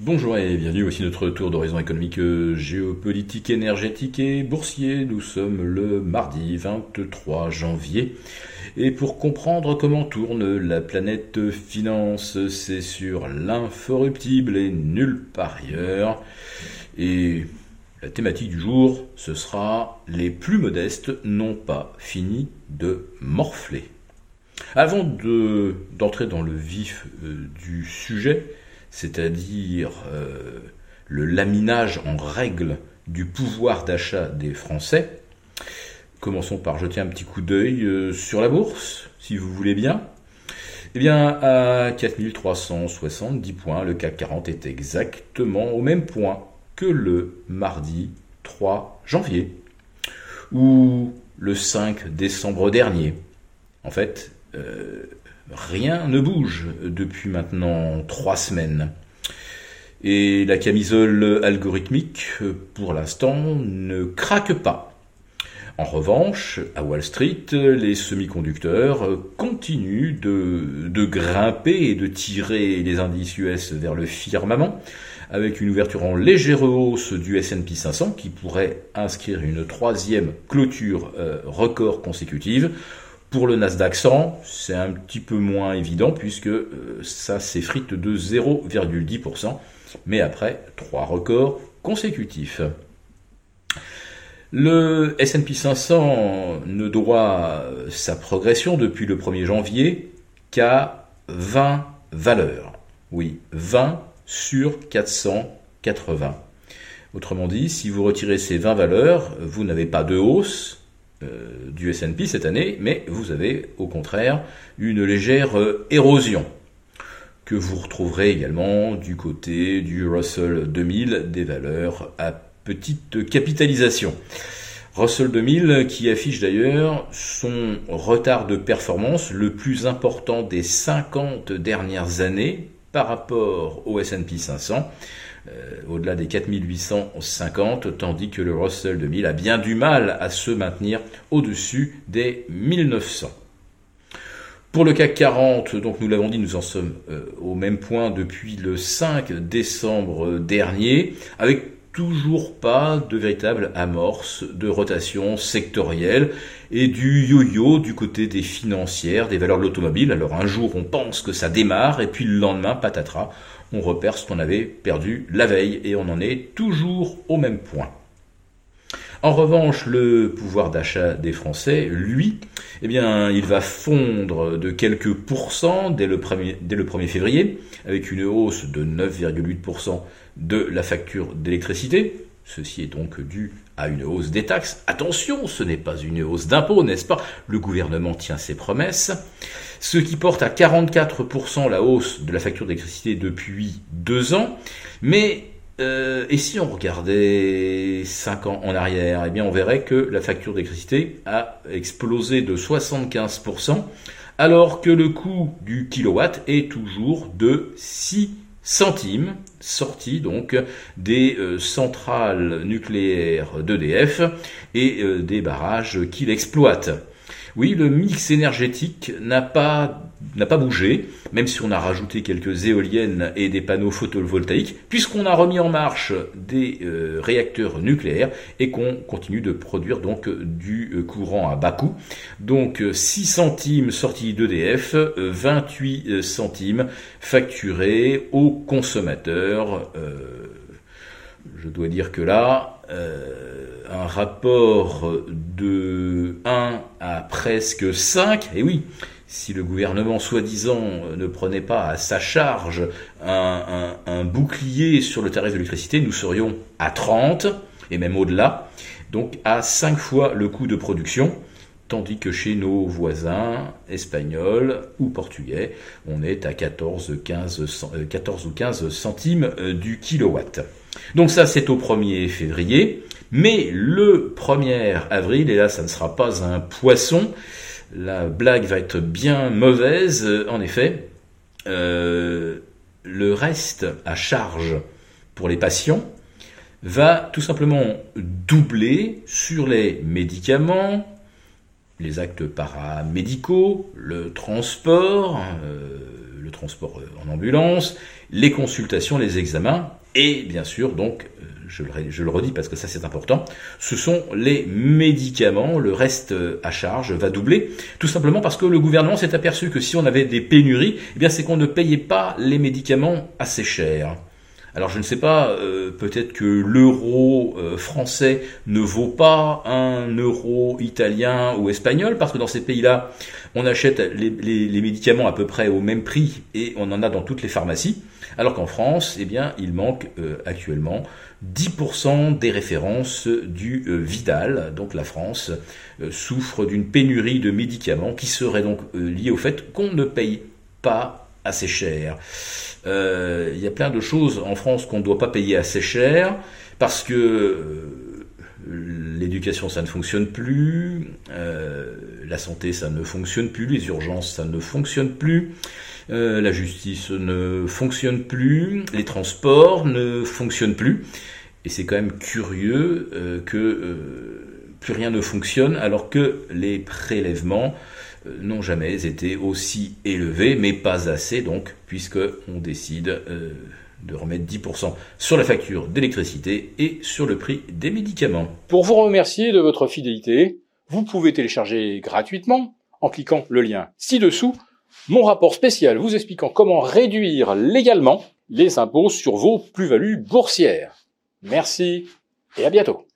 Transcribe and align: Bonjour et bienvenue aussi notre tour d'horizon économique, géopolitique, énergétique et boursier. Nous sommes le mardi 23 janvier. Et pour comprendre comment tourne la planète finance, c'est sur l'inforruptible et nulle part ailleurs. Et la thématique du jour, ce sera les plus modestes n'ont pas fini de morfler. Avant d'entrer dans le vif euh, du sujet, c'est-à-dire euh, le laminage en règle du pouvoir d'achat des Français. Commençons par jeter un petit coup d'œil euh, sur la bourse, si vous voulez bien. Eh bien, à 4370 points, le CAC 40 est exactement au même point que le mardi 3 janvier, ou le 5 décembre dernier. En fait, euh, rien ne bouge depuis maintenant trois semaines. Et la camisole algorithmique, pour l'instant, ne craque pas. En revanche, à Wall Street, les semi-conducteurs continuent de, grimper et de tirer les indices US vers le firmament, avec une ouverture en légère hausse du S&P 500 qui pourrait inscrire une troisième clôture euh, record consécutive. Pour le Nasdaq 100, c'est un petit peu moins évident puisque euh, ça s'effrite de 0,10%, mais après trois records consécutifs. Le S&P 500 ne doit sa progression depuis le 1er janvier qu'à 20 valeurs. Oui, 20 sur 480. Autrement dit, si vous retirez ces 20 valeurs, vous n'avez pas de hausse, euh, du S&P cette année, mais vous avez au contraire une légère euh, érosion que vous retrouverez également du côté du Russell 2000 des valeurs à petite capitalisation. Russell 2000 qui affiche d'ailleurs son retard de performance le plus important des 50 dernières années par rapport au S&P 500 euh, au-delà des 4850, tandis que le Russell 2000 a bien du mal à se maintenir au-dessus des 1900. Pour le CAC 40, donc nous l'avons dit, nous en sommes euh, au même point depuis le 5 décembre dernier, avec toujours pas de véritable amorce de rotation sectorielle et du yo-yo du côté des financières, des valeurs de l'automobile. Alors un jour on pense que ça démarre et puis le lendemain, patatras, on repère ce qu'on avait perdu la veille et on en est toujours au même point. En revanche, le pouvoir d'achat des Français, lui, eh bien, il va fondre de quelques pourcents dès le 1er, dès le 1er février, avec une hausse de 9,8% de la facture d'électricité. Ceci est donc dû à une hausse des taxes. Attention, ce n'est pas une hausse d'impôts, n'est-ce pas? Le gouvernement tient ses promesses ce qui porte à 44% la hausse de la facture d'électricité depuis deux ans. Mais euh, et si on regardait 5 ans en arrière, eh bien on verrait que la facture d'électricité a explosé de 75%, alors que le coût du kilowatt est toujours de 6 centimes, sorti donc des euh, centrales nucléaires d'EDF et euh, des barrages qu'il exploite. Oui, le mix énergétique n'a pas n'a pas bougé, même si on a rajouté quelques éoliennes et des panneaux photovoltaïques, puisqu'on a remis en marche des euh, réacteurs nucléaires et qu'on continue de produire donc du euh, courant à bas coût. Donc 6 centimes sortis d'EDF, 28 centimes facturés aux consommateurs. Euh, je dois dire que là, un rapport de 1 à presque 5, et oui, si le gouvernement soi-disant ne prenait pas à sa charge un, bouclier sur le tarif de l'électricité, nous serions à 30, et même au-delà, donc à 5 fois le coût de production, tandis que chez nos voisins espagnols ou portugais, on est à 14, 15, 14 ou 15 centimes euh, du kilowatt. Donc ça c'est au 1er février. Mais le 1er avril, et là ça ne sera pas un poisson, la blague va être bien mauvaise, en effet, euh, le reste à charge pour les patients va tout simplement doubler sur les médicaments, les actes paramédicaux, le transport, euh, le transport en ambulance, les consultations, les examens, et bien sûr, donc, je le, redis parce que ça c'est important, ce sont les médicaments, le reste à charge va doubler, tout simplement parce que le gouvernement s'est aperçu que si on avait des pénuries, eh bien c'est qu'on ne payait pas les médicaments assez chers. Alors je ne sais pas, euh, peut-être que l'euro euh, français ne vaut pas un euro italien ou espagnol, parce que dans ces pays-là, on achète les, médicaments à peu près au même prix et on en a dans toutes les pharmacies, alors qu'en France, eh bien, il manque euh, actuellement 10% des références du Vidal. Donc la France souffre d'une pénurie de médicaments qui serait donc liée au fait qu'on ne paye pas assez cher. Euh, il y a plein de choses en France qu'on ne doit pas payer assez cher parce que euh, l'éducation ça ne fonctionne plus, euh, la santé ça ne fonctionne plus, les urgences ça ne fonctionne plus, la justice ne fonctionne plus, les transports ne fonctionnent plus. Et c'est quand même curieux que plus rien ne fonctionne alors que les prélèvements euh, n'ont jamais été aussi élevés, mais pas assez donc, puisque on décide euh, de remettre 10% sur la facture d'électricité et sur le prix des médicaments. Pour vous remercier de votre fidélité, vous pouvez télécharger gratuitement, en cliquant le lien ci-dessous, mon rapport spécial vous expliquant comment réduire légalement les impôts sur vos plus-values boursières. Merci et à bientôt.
Bonjour 0.00 0.36
et 0.36 0.56
bienvenue 0.56 0.84
aussi 0.84 1.02
notre 1.02 1.28
tour 1.28 1.50
d'horizon 1.50 1.76
économique, 1.80 2.20
géopolitique, 2.54 3.50
énergétique 3.50 4.20
et 4.20 4.44
boursier. 4.44 5.04
Nous 5.04 5.20
sommes 5.20 5.60
le 5.60 6.00
mardi 6.00 6.56
23 6.56 7.50
janvier. 7.50 8.14
Et 8.76 8.92
pour 8.92 9.18
comprendre 9.18 9.74
comment 9.74 10.04
tourne 10.04 10.56
la 10.56 10.80
planète 10.80 11.50
finance, 11.50 12.46
c'est 12.46 12.80
sur 12.80 13.26
l'inforruptible 13.26 14.56
et 14.56 14.70
nulle 14.70 15.24
part 15.32 15.58
ailleurs. 15.64 16.22
Et 16.96 17.46
la 18.00 18.08
thématique 18.08 18.50
du 18.50 18.60
jour, 18.60 19.04
ce 19.16 19.34
sera 19.34 20.04
les 20.06 20.30
plus 20.30 20.58
modestes 20.58 21.10
n'ont 21.24 21.56
pas 21.56 21.92
fini 21.98 22.46
de 22.70 23.08
morfler. 23.20 23.82
Avant 24.76 25.02
d'entrer 25.02 26.28
dans 26.28 26.42
le 26.42 26.54
vif 26.54 27.08
euh, 27.24 27.48
du 27.64 27.84
sujet, 27.84 28.46
c'est-à-dire 28.90 29.90
euh, 30.12 30.60
le 31.06 31.24
laminage 31.24 32.00
en 32.04 32.16
règle 32.16 32.78
du 33.06 33.24
pouvoir 33.24 33.84
d'achat 33.84 34.28
des 34.28 34.54
Français. 34.54 35.20
Commençons 36.20 36.58
par 36.58 36.78
jeter 36.78 37.00
un 37.00 37.06
petit 37.06 37.24
coup 37.24 37.40
d'œil 37.40 37.84
euh, 37.84 38.12
sur 38.12 38.40
la 38.40 38.48
bourse, 38.48 39.08
si 39.18 39.36
vous 39.36 39.52
voulez 39.52 39.74
bien. 39.74 40.02
Eh 40.94 40.98
bien, 40.98 41.38
à 41.42 41.92
4370 41.92 43.52
points, 43.52 43.84
le 43.84 43.94
CAC 43.94 44.16
40 44.16 44.48
est 44.48 44.66
exactement 44.66 45.70
au 45.72 45.82
même 45.82 46.06
point 46.06 46.44
que 46.76 46.86
le 46.86 47.42
mardi 47.48 48.10
3 48.42 49.02
janvier, 49.04 49.54
ou 50.52 51.12
le 51.38 51.54
5 51.54 52.08
décembre 52.08 52.70
dernier. 52.70 53.14
En 53.84 53.90
fait, 53.90 54.32
euh, 54.54 55.04
rien 55.52 56.08
ne 56.08 56.20
bouge 56.20 56.66
depuis 56.82 57.30
maintenant 57.30 58.02
trois 58.06 58.36
semaines. 58.36 58.90
Et 60.02 60.44
la 60.44 60.58
camisole 60.58 61.40
algorithmique, 61.42 62.26
pour 62.74 62.92
l'instant, 62.92 63.56
ne 63.56 64.04
craque 64.04 64.52
pas. 64.52 64.88
En 65.80 65.84
revanche, 65.84 66.58
à 66.74 66.82
Wall 66.82 67.04
Street, 67.04 67.44
les 67.52 67.94
semi-conducteurs 67.94 69.16
continuent 69.36 70.18
de, 70.20 71.04
grimper 71.04 71.90
et 71.90 71.94
de 71.94 72.08
tirer 72.08 72.82
les 72.82 72.98
indices 72.98 73.38
US 73.38 73.72
vers 73.72 73.94
le 73.94 74.04
firmament, 74.04 74.80
avec 75.30 75.60
une 75.60 75.70
ouverture 75.70 76.02
en 76.02 76.16
légère 76.16 76.64
hausse 76.64 77.12
du 77.12 77.38
S&P 77.38 77.76
500 77.76 78.10
qui 78.12 78.28
pourrait 78.28 78.82
inscrire 78.96 79.40
une 79.40 79.66
troisième 79.66 80.32
clôture 80.48 81.12
euh, 81.16 81.42
record 81.44 82.02
consécutive. 82.02 82.70
Pour 83.30 83.46
le 83.46 83.56
Nasdaq 83.56 83.94
100, 83.94 84.40
c'est 84.42 84.74
un 84.74 84.90
petit 84.92 85.20
peu 85.20 85.36
moins 85.36 85.74
évident 85.74 86.12
puisque 86.12 86.46
euh, 86.46 87.00
ça 87.02 87.40
s'effrite 87.40 87.92
de 87.92 88.16
0,10%, 88.16 89.58
mais 90.06 90.22
après 90.22 90.62
trois 90.76 91.04
records 91.04 91.60
consécutifs. 91.82 92.62
Le 94.50 95.14
S&P 95.18 95.52
500 95.52 96.62
ne 96.66 96.88
doit 96.88 97.66
sa 97.90 98.16
progression 98.16 98.78
depuis 98.78 99.04
le 99.04 99.16
1er 99.16 99.44
janvier 99.44 100.10
qu'à 100.50 101.10
20 101.28 101.86
valeurs. 102.12 102.72
Oui, 103.12 103.40
20 103.52 104.00
sur 104.24 104.88
480. 104.88 106.34
Autrement 107.12 107.46
dit, 107.46 107.68
si 107.68 107.90
vous 107.90 108.04
retirez 108.04 108.38
ces 108.38 108.56
20 108.56 108.74
valeurs, 108.74 109.36
vous 109.40 109.64
n'avez 109.64 109.86
pas 109.86 110.04
de 110.04 110.16
hausse, 110.16 110.82
euh, 111.22 111.70
du 111.72 111.90
S&P 111.90 112.26
cette 112.26 112.46
année, 112.46 112.78
mais 112.80 113.04
vous 113.08 113.32
avez 113.32 113.70
au 113.78 113.88
contraire 113.88 114.42
une 114.78 115.02
légère 115.02 115.58
euh, 115.58 115.86
érosion 115.90 116.46
que 117.44 117.54
vous 117.54 117.76
retrouverez 117.76 118.30
également 118.30 118.94
du 118.94 119.16
côté 119.16 119.80
du 119.80 120.06
Russell 120.06 120.66
2000 120.68 121.30
des 121.30 121.44
valeurs 121.44 122.12
à 122.18 122.30
petite 122.30 123.28
capitalisation. 123.28 124.14
Russell 124.94 125.30
2000 125.30 125.86
qui 125.88 126.10
affiche 126.10 126.40
d'ailleurs 126.40 127.08
son 127.10 127.78
retard 127.88 128.46
de 128.46 128.56
performance 128.56 129.30
le 129.30 129.54
plus 129.54 129.86
important 129.86 130.42
des 130.42 130.62
50 130.62 131.52
dernières 131.52 132.20
années 132.20 132.68
par 132.92 133.08
rapport 133.08 133.82
au 133.86 134.00
S&P 134.00 134.38
500 134.38 134.90
euh, 135.48 135.80
au-delà 135.88 136.14
des 136.14 136.26
4850, 136.26 137.96
tandis 137.96 138.28
que 138.28 138.42
le 138.42 138.54
Russell 138.54 138.98
2000 138.98 139.26
a 139.26 139.32
bien 139.32 139.58
du 139.58 139.74
mal 139.74 140.16
à 140.20 140.30
se 140.30 140.50
maintenir 140.50 141.00
au-dessus 141.30 142.02
des 142.08 142.44
1900. 142.50 143.30
Pour 144.72 144.84
le 144.84 144.92
CAC 144.92 145.14
40, 145.14 145.76
donc 145.76 146.00
nous 146.00 146.08
l'avons 146.08 146.28
dit, 146.28 146.38
nous 146.38 146.56
en 146.56 146.60
sommes 146.60 146.94
euh, 147.10 147.26
au 147.40 147.54
même 147.54 147.78
point 147.78 148.10
depuis 148.10 148.56
le 148.56 148.76
5 148.76 149.32
décembre 149.32 150.38
dernier, 150.38 151.14
avec 151.38 151.77
toujours 151.92 152.54
pas 152.54 152.98
de 152.98 153.16
véritable 153.16 153.72
amorce 153.74 154.44
de 154.44 154.68
rotation 154.68 155.36
sectorielle 155.36 156.30
et 156.70 156.88
du 156.88 157.26
yo-yo 157.26 157.78
du 157.78 157.94
côté 157.94 158.26
des 158.26 158.42
financières, 158.42 159.28
des 159.28 159.38
valeurs 159.38 159.58
de 159.58 159.62
l'automobile. 159.62 160.12
Alors 160.12 160.34
un 160.34 160.46
jour 160.46 160.76
on 160.76 160.84
pense 160.84 161.22
que 161.22 161.32
ça 161.32 161.48
démarre 161.48 162.00
et 162.00 162.06
puis 162.06 162.24
le 162.24 162.38
lendemain, 162.38 162.74
patatras, 162.74 163.30
on 163.72 163.80
repère 163.80 164.16
ce 164.16 164.26
qu'on 164.26 164.38
avait 164.38 164.64
perdu 164.64 165.26
la 165.32 165.46
veille 165.46 165.80
et 165.84 165.96
on 165.96 166.08
en 166.08 166.20
est 166.20 166.54
toujours 166.54 167.16
au 167.28 167.36
même 167.36 167.58
point. 167.58 167.90
En 169.22 169.32
revanche, 169.32 169.86
le 169.86 170.32
pouvoir 170.32 170.70
d'achat 170.70 171.14
des 171.14 171.32
Français, 171.32 171.88
lui, 171.90 172.38
eh 172.82 172.88
bien, 172.88 173.30
il 173.30 173.44
va 173.44 173.60
fondre 173.60 174.56
de 174.56 174.70
quelques 174.70 175.12
pourcents 175.12 175.90
dès 175.90 176.06
le 176.06 176.18
1er, 176.18 176.56
dès 176.60 176.76
le 176.76 176.84
1er 176.84 177.08
février, 177.08 177.58
avec 177.84 178.12
une 178.12 178.22
hausse 178.22 178.66
de 178.66 178.84
9,8% 178.84 180.02
de 180.36 180.68
la 180.70 180.82
facture 180.82 181.34
d'électricité. 181.34 182.26
Ceci 182.44 182.82
est 182.82 182.86
donc 182.86 183.20
dû 183.20 183.52
à 183.76 183.88
une 183.88 184.04
hausse 184.04 184.30
des 184.30 184.46
taxes. 184.46 184.82
Attention, 184.86 185.46
ce 185.46 185.64
n'est 185.64 185.76
pas 185.76 185.96
une 185.96 186.22
hausse 186.22 186.46
d'impôts, 186.46 186.82
n'est-ce 186.84 187.04
pas? 187.04 187.20
Le 187.48 187.58
gouvernement 187.58 188.14
tient 188.14 188.38
ses 188.38 188.54
promesses 188.54 189.12
ce 189.80 189.98
qui 189.98 190.16
porte 190.16 190.42
à 190.42 190.48
44% 190.48 191.68
la 191.68 191.82
hausse 191.82 192.22
de 192.22 192.32
la 192.32 192.40
facture 192.40 192.66
d'électricité 192.66 193.14
depuis 193.14 193.80
deux 193.92 194.34
ans. 194.34 194.58
Mais 195.02 195.44
euh, 195.80 196.26
et 196.28 196.38
si 196.38 196.58
on 196.58 196.66
regardait 196.66 198.02
5 198.04 198.46
ans 198.46 198.60
en 198.64 198.74
arrière, 198.74 199.24
eh 199.26 199.30
bien 199.30 199.44
on 199.44 199.50
verrait 199.50 199.82
que 199.82 199.94
la 199.94 200.20
facture 200.20 200.52
d'électricité 200.52 201.20
a 201.24 201.60
explosé 201.70 202.42
de 202.42 202.56
75%, 202.56 203.84
alors 204.38 204.80
que 204.80 204.90
le 204.90 205.10
coût 205.10 205.50
du 205.62 205.88
kilowatt 205.88 206.42
est 206.48 206.70
toujours 206.70 207.28
de 207.32 207.72
6 207.76 208.30
centimes, 208.62 209.36
sorti 209.60 210.20
donc 210.20 210.56
des 210.96 211.36
euh, 211.38 211.58
centrales 211.58 212.62
nucléaires 212.64 213.62
d'EDF 213.62 214.20
et 214.74 215.02
euh, 215.02 215.22
des 215.22 215.40
barrages 215.40 216.10
qu'il 216.10 216.28
exploite. 216.28 216.90
Oui, 217.56 217.74
le 217.74 217.88
mix 217.88 218.30
énergétique 218.30 219.12
n'a 219.20 219.42
pas 219.42 220.07
n'a 220.36 220.46
pas 220.46 220.56
bougé, 220.56 221.08
même 221.32 221.46
si 221.46 221.62
on 221.62 221.70
a 221.70 221.78
rajouté 221.78 222.22
quelques 222.22 222.66
éoliennes 222.66 223.32
et 223.36 223.48
des 223.48 223.60
panneaux 223.60 223.90
photovoltaïques, 223.90 224.76
puisqu'on 224.88 225.26
a 225.26 225.34
remis 225.34 225.60
en 225.60 225.68
marche 225.68 226.12
des 226.34 226.80
euh, 226.82 227.20
réacteurs 227.22 227.78
nucléaires 227.78 228.30
et 228.58 228.70
qu'on 228.70 228.96
continue 228.96 229.40
de 229.40 229.52
produire 229.52 230.00
donc 230.00 230.28
du 230.28 230.92
euh, 230.94 231.02
courant 231.02 231.50
à 231.50 231.56
bas 231.56 231.72
coût. 231.72 231.94
Donc 232.40 232.82
6 232.92 233.26
centimes 233.26 233.90
sortis 233.90 234.34
d'EDF, 234.34 234.94
28 235.16 236.22
centimes 236.22 236.88
facturés 237.20 238.28
aux 238.32 238.50
consommateurs. 238.50 239.92
Euh, 239.96 240.16
je 241.56 241.68
dois 241.68 241.88
dire 241.88 242.12
que 242.12 242.22
là, 242.22 242.82
un 243.90 244.06
rapport 244.06 245.12
de 245.28 246.36
1 246.44 246.80
à 247.00 247.20
presque 247.22 247.92
5, 247.92 248.50
et 248.54 248.62
oui, 248.62 248.82
si 249.28 249.52
le 249.52 249.62
gouvernement 249.62 250.18
soi-disant 250.18 250.80
ne 251.14 251.26
prenait 251.26 251.60
pas 251.60 251.84
à 251.84 251.96
sa 251.98 252.18
charge 252.18 252.88
un, 253.22 254.24
bouclier 254.24 255.02
sur 255.02 255.20
le 255.20 255.30
tarif 255.30 255.52
de 255.52 255.58
l'électricité, 255.58 256.00
nous 256.00 256.12
serions 256.12 256.56
à 256.78 256.90
30, 256.90 257.46
et 257.90 257.98
même 257.98 258.16
au-delà, 258.16 258.70
donc 259.12 259.38
à 259.44 259.60
5 259.60 259.98
fois 259.98 260.32
le 260.34 260.48
coût 260.48 260.66
de 260.66 260.76
production, 260.76 261.34
tandis 261.88 262.16
que 262.16 262.32
chez 262.32 262.54
nos 262.54 262.86
voisins 262.86 263.74
espagnols 263.90 264.88
ou 264.98 265.10
portugais, 265.10 265.74
on 266.06 266.22
est 266.22 266.46
à 266.46 266.54
14, 266.54 267.18
15, 267.22 267.82
14 268.08 268.46
ou 268.46 268.50
15 268.50 268.88
centimes 268.88 269.50
euh, 269.58 269.74
du 269.74 269.98
kilowatt. 269.98 270.60
Donc 271.14 271.30
ça 271.30 271.46
c'est 271.46 271.68
au 271.68 271.76
1er 271.76 272.28
février. 272.28 273.04
Mais 273.30 273.68
le 273.70 274.34
1er 274.34 275.02
avril, 275.10 275.50
et 275.50 275.56
là 275.56 275.68
ça 275.68 275.82
ne 275.82 275.88
sera 275.88 276.16
pas 276.16 276.42
un 276.42 276.60
poisson, 276.60 277.30
la 277.94 278.26
blague 278.26 278.64
va 278.64 278.78
être 278.78 278.98
bien 278.98 279.50
mauvaise, 279.50 280.28
en 280.48 280.60
effet, 280.60 281.08
euh, 281.66 282.58
le 283.02 283.34
reste 283.34 283.86
à 284.04 284.14
charge 284.14 284.76
pour 285.34 285.48
les 285.48 285.56
patients 285.56 286.04
va 286.82 287.30
tout 287.32 287.40
simplement 287.40 287.84
doubler 288.16 289.22
sur 289.26 289.66
les 289.66 290.00
médicaments, 290.04 291.06
les 291.98 292.18
actes 292.18 292.46
paramédicaux, 292.46 293.90
le 293.96 294.32
transport, 294.32 295.42
euh, 295.64 295.98
le 296.40 296.50
transport 296.50 297.00
en 297.24 297.32
ambulance, 297.32 297.96
les 298.30 298.52
consultations, 298.52 299.18
les 299.18 299.38
examens, 299.38 299.90
et 300.14 300.42
bien 300.42 300.64
sûr, 300.64 300.92
donc, 300.92 301.28
je 301.68 302.22
le, 302.22 302.30
redis 302.30 302.52
parce 302.52 302.68
que 302.68 302.76
ça 302.76 302.88
c'est 302.88 303.04
important, 303.04 303.44
ce 303.78 303.96
sont 303.96 304.24
les 304.34 304.66
médicaments, 304.66 305.78
le 305.78 305.92
reste 305.92 306.34
à 306.62 306.70
charge 306.70 307.12
va 307.12 307.30
doubler, 307.30 307.70
tout 307.98 308.08
simplement 308.08 308.40
parce 308.40 308.56
que 308.56 308.66
le 308.66 308.80
gouvernement 308.80 309.16
s'est 309.16 309.34
aperçu 309.34 309.70
que 309.70 309.80
si 309.80 309.96
on 309.96 310.06
avait 310.06 310.24
des 310.24 310.40
pénuries, 310.40 310.98
eh 311.14 311.18
bien 311.18 311.28
c'est 311.28 311.44
qu'on 311.44 311.56
ne 311.56 311.66
payait 311.66 311.96
pas 311.96 312.34
les 312.38 312.58
médicaments 312.58 313.28
assez 313.38 313.64
chers. 313.64 314.16
Alors 314.74 314.90
je 314.90 314.98
ne 314.98 315.02
sais 315.02 315.16
pas, 315.16 315.48
euh, 315.48 315.90
peut-être 315.90 316.32
que 316.32 316.44
l'euro 316.44 317.56
euh, 317.58 317.76
français 317.76 318.42
ne 318.66 318.80
vaut 318.80 319.08
pas 319.08 319.62
un 319.64 320.06
euro 320.16 320.76
italien 320.78 321.56
ou 321.56 321.70
espagnol, 321.70 322.16
parce 322.16 322.32
que 322.32 322.38
dans 322.38 322.46
ces 322.46 322.60
pays-là, 322.60 323.10
on 323.54 323.66
achète 323.66 323.98
les, 323.98 324.80
médicaments 324.80 325.26
à 325.26 325.32
peu 325.32 325.46
près 325.46 325.68
au 325.68 325.80
même 325.80 326.04
prix 326.04 326.42
et 326.54 326.74
on 326.76 326.92
en 326.92 327.02
a 327.02 327.08
dans 327.08 327.22
toutes 327.22 327.42
les 327.42 327.48
pharmacies, 327.48 328.02
alors 328.36 328.54
qu'en 328.54 328.66
France, 328.66 329.16
eh 329.18 329.24
bien, 329.24 329.54
il 329.58 329.72
manque 329.72 330.08
euh, 330.18 330.38
actuellement 330.44 331.04
10% 331.54 332.38
des 332.38 332.50
références 332.50 333.28
du 333.28 333.84
Vidal. 333.86 334.72
Donc 334.74 334.92
la 334.94 335.04
France 335.04 335.52
souffre 336.10 336.66
d'une 336.66 336.86
pénurie 336.86 337.38
de 337.38 337.50
médicaments 337.52 338.12
qui 338.12 338.26
serait 338.26 338.62
donc 338.62 338.80
liée 338.92 339.30
au 339.30 339.36
fait 339.36 339.72
qu'on 339.72 339.92
ne 339.92 340.04
paye 340.04 340.42
pas 340.82 341.28
assez 341.44 341.68
cher. 341.68 342.18
Euh, 342.86 343.52
il 343.54 343.60
y 343.60 343.66
a 343.66 343.70
plein 343.70 343.90
de 343.90 344.00
choses 344.00 344.40
en 344.44 344.54
France 344.54 344.86
qu'on 344.86 344.98
ne 344.98 345.02
doit 345.02 345.18
pas 345.18 345.28
payer 345.28 345.56
assez 345.56 345.80
cher 345.80 346.36
parce 346.78 347.02
que 347.02 347.14
euh, 347.14 348.26
l'éducation 348.66 349.68
ça 349.68 349.82
ne 349.82 349.86
fonctionne 349.86 350.28
plus, 350.28 351.08
euh, 351.30 351.94
la 352.24 352.38
santé 352.38 352.72
ça 352.72 352.90
ne 352.90 353.02
fonctionne 353.02 353.48
plus, 353.50 353.66
les 353.66 353.88
urgences 353.88 354.34
ça 354.34 354.44
ne 354.44 354.60
fonctionne 354.60 355.10
plus, 355.10 355.54
la 356.08 356.52
justice 356.52 357.10
ne 357.10 357.66
fonctionne 357.66 358.24
plus, 358.24 358.84
les 358.94 359.04
transports 359.04 359.84
ne 359.84 360.24
fonctionnent 360.24 360.74
plus. 360.74 361.04
Et 361.64 361.68
c'est 361.68 361.84
quand 361.84 361.96
même 361.96 362.18
curieux 362.18 363.42
que 363.44 364.58
plus 364.80 364.92
rien 364.92 365.10
ne 365.10 365.20
fonctionne 365.20 365.76
alors 365.76 366.10
que 366.10 366.46
les 366.50 366.78
prélèvements 366.78 367.74
euh, 368.26 368.36
n'ont 368.40 368.62
jamais 368.62 369.06
été 369.06 369.36
aussi 369.36 369.96
élevés, 370.04 370.54
mais 370.54 370.72
pas 370.72 371.08
assez 371.08 371.42
donc, 371.42 371.74
puisque 371.86 372.18
on 372.48 372.58
décide 372.58 373.08
euh, 373.08 373.52
de 374.02 374.14
remettre 374.14 374.44
10% 374.44 374.94
sur 375.18 375.36
la 375.36 375.44
facture 375.44 375.88
d'électricité 375.88 376.72
et 376.78 376.98
sur 377.02 377.26
le 377.26 377.38
prix 377.38 377.62
des 377.70 377.90
médicaments. 377.90 378.48
Pour 378.68 378.84
vous 378.84 378.94
remercier 378.94 379.52
de 379.52 379.60
votre 379.60 379.86
fidélité, 379.86 380.58
vous 380.88 381.04
pouvez 381.04 381.32
télécharger 381.32 382.00
gratuitement, 382.00 382.74
en 383.00 383.10
cliquant 383.10 383.44
le 383.48 383.62
lien 383.62 383.88
ci-dessous, 383.96 384.54
mon 385.08 385.24
rapport 385.24 385.54
spécial 385.54 385.98
vous 385.98 386.14
expliquant 386.14 386.48
comment 386.48 386.80
réduire 386.80 387.54
légalement 387.54 388.24
les 388.50 388.78
impôts 388.78 389.10
sur 389.10 389.36
vos 389.36 389.58
plus-values 389.58 390.16
boursières. 390.16 390.94
Merci 391.42 392.08
et 392.56 392.64
à 392.64 392.70
bientôt. 392.70 393.07